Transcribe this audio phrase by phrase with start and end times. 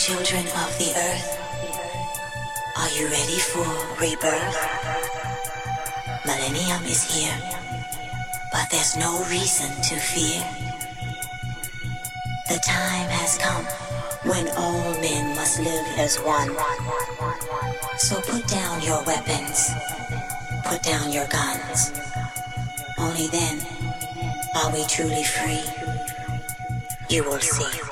[0.00, 1.28] children of the earth.
[2.78, 3.68] Are you ready for
[4.00, 4.56] rebirth?
[6.24, 7.36] Millennium is here,
[8.50, 10.40] but there's no reason to fear.
[12.48, 13.66] The time has come
[14.24, 16.48] when all men must live as one.
[17.98, 19.70] So put down your weapons,
[20.64, 21.92] put down your guns.
[22.96, 23.60] Only then
[24.56, 25.60] are we truly free.
[27.10, 27.89] You will see.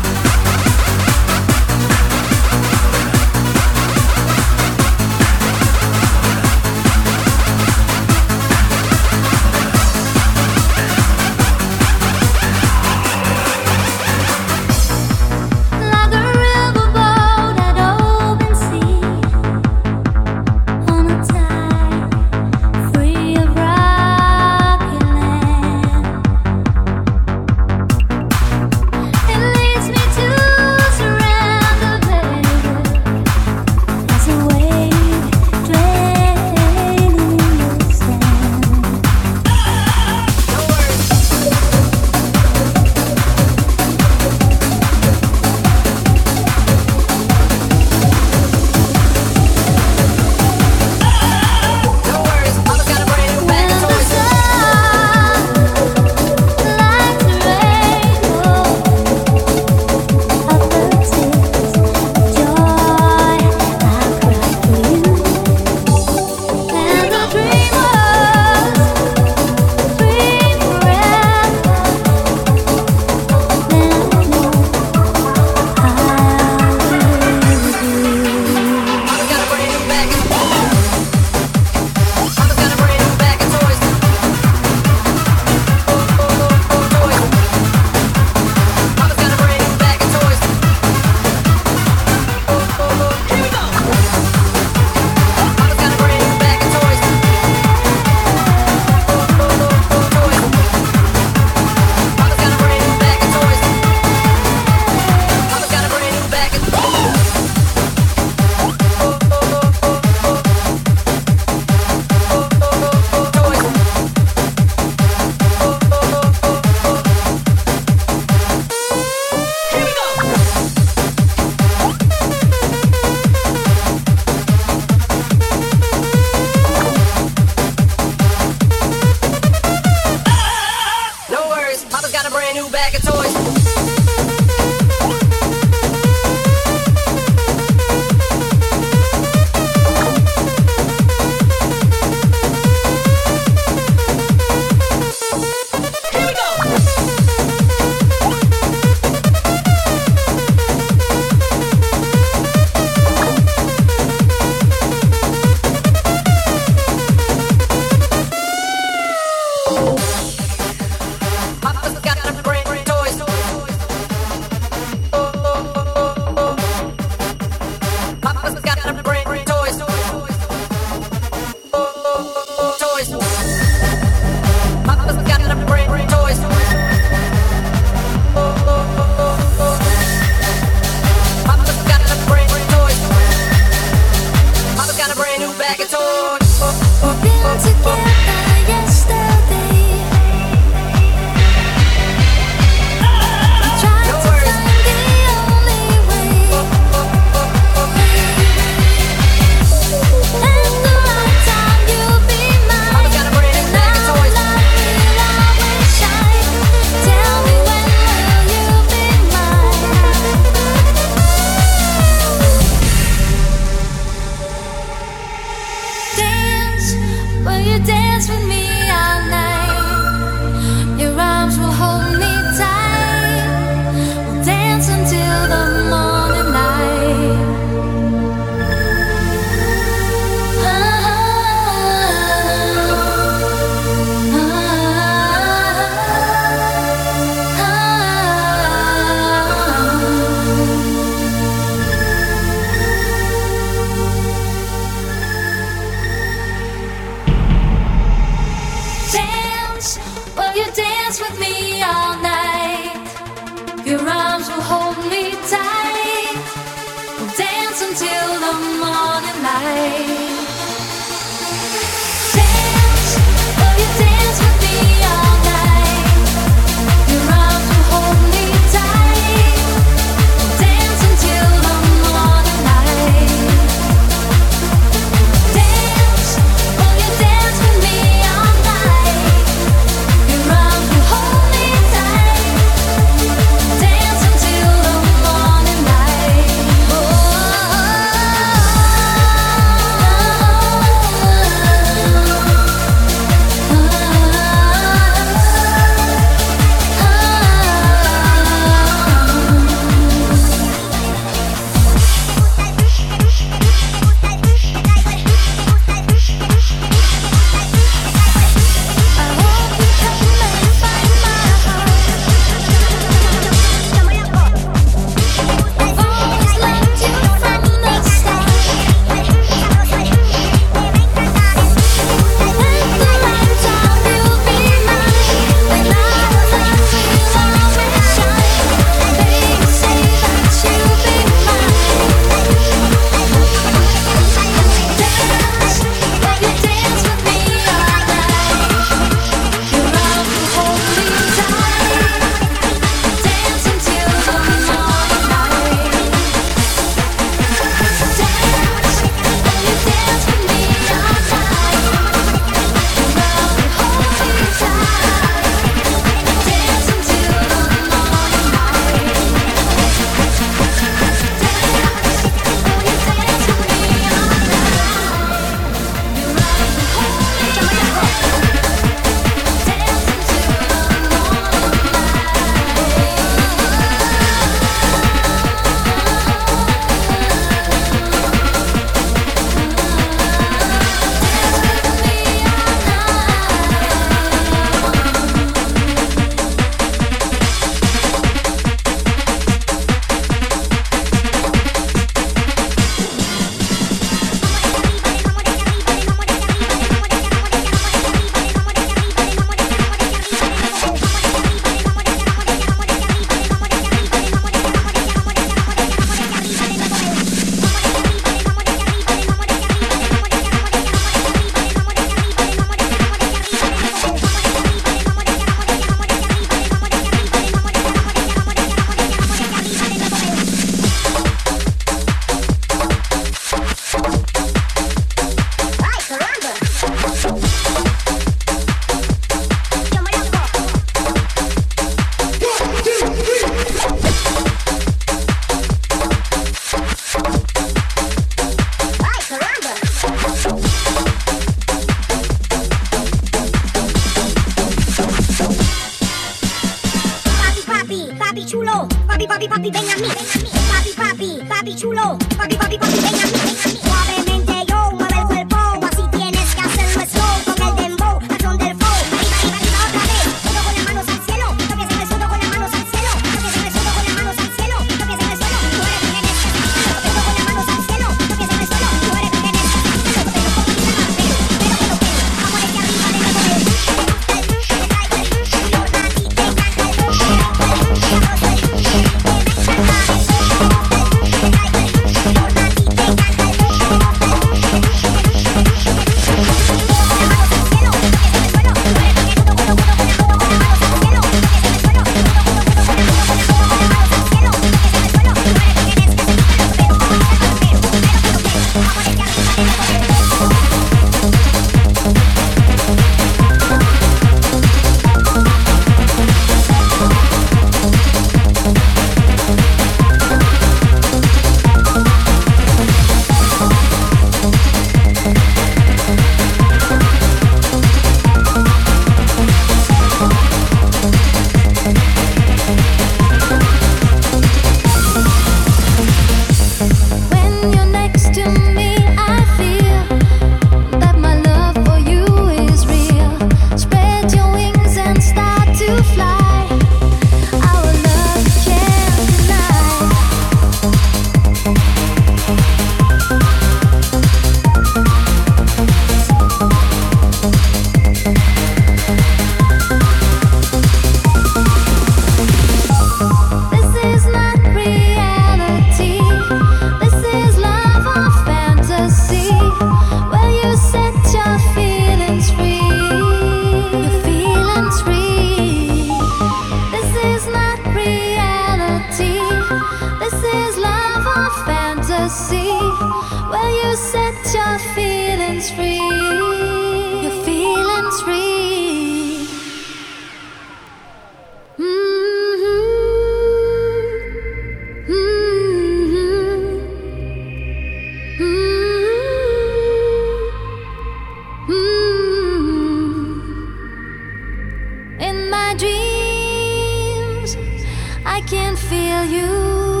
[598.51, 600.00] can feel you.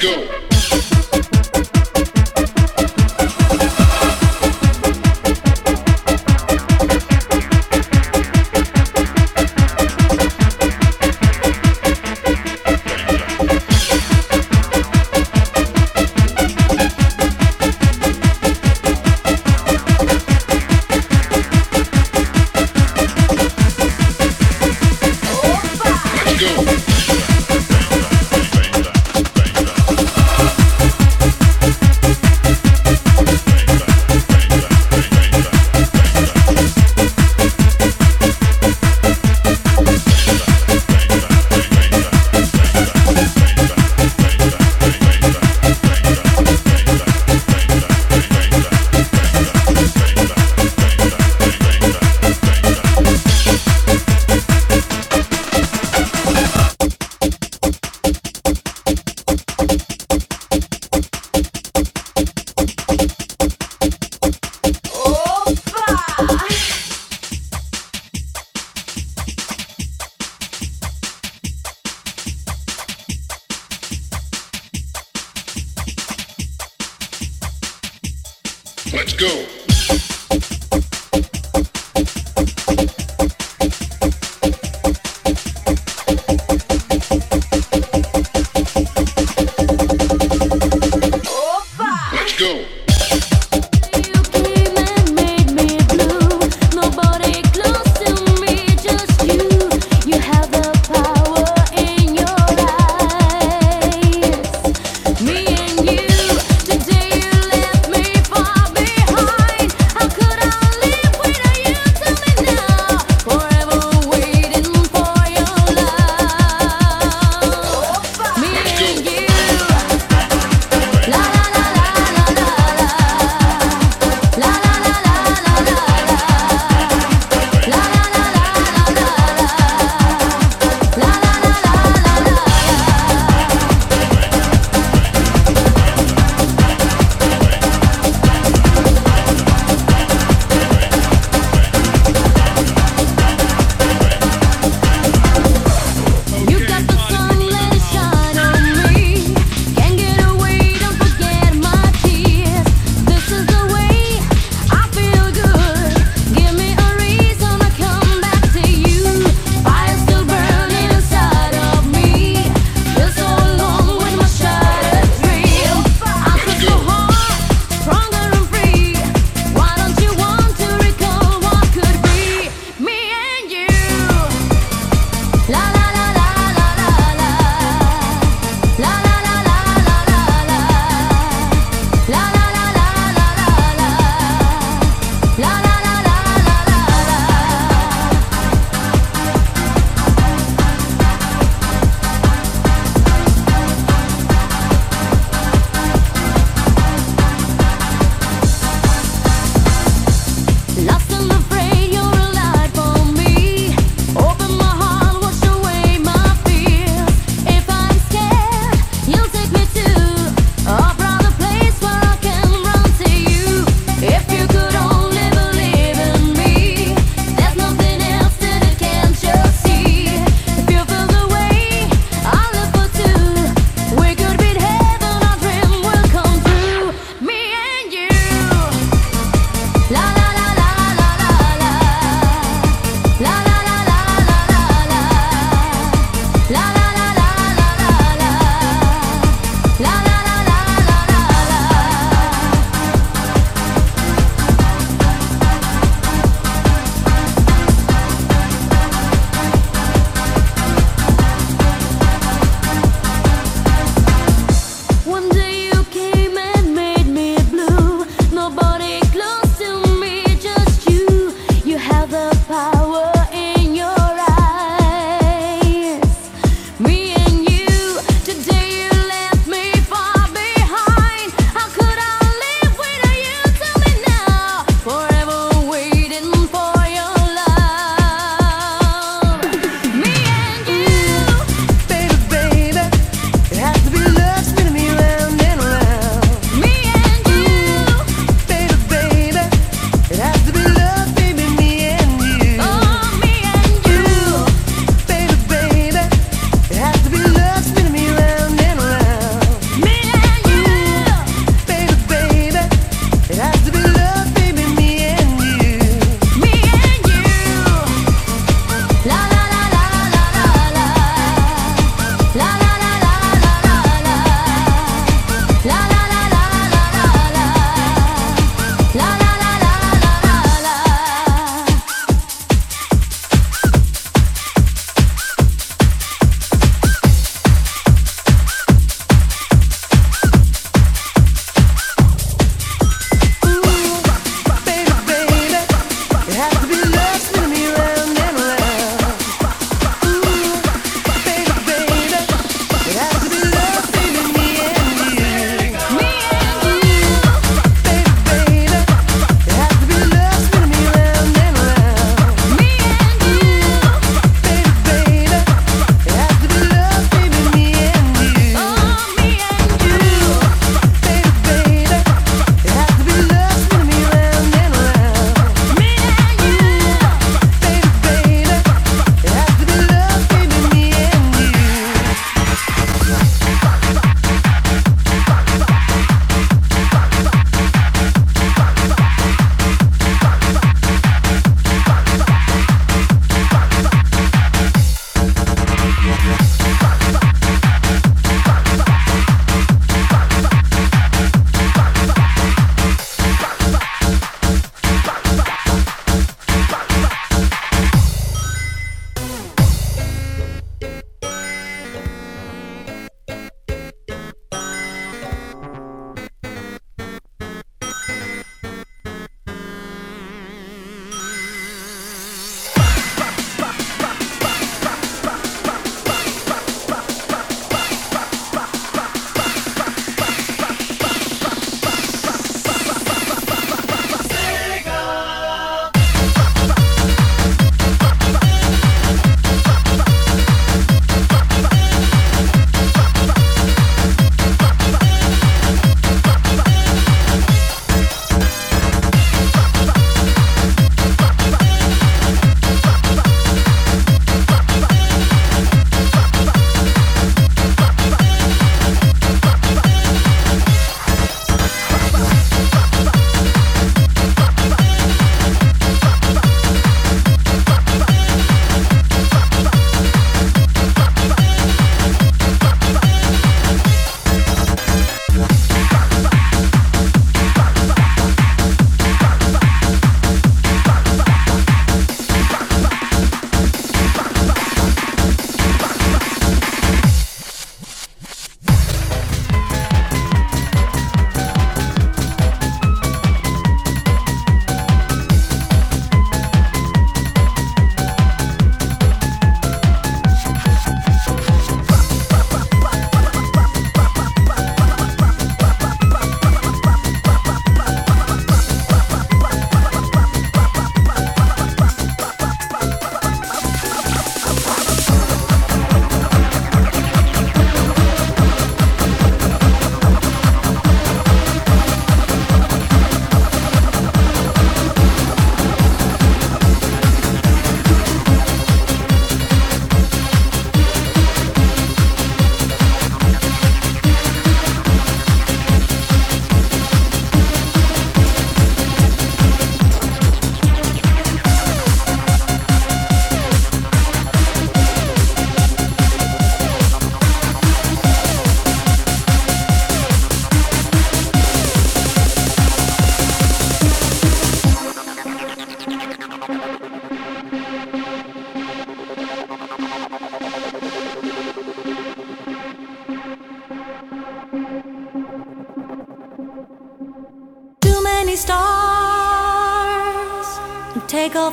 [0.00, 0.43] Go.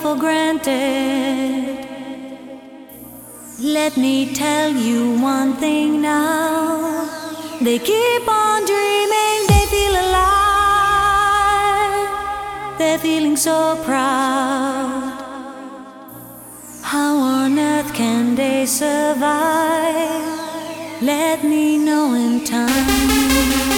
[0.01, 1.77] For granted.
[3.59, 7.05] Let me tell you one thing now.
[7.61, 11.19] They keep on dreaming, they feel alive.
[12.79, 15.19] They're feeling so proud.
[16.81, 20.21] How on earth can they survive?
[21.01, 23.70] Let me know in time.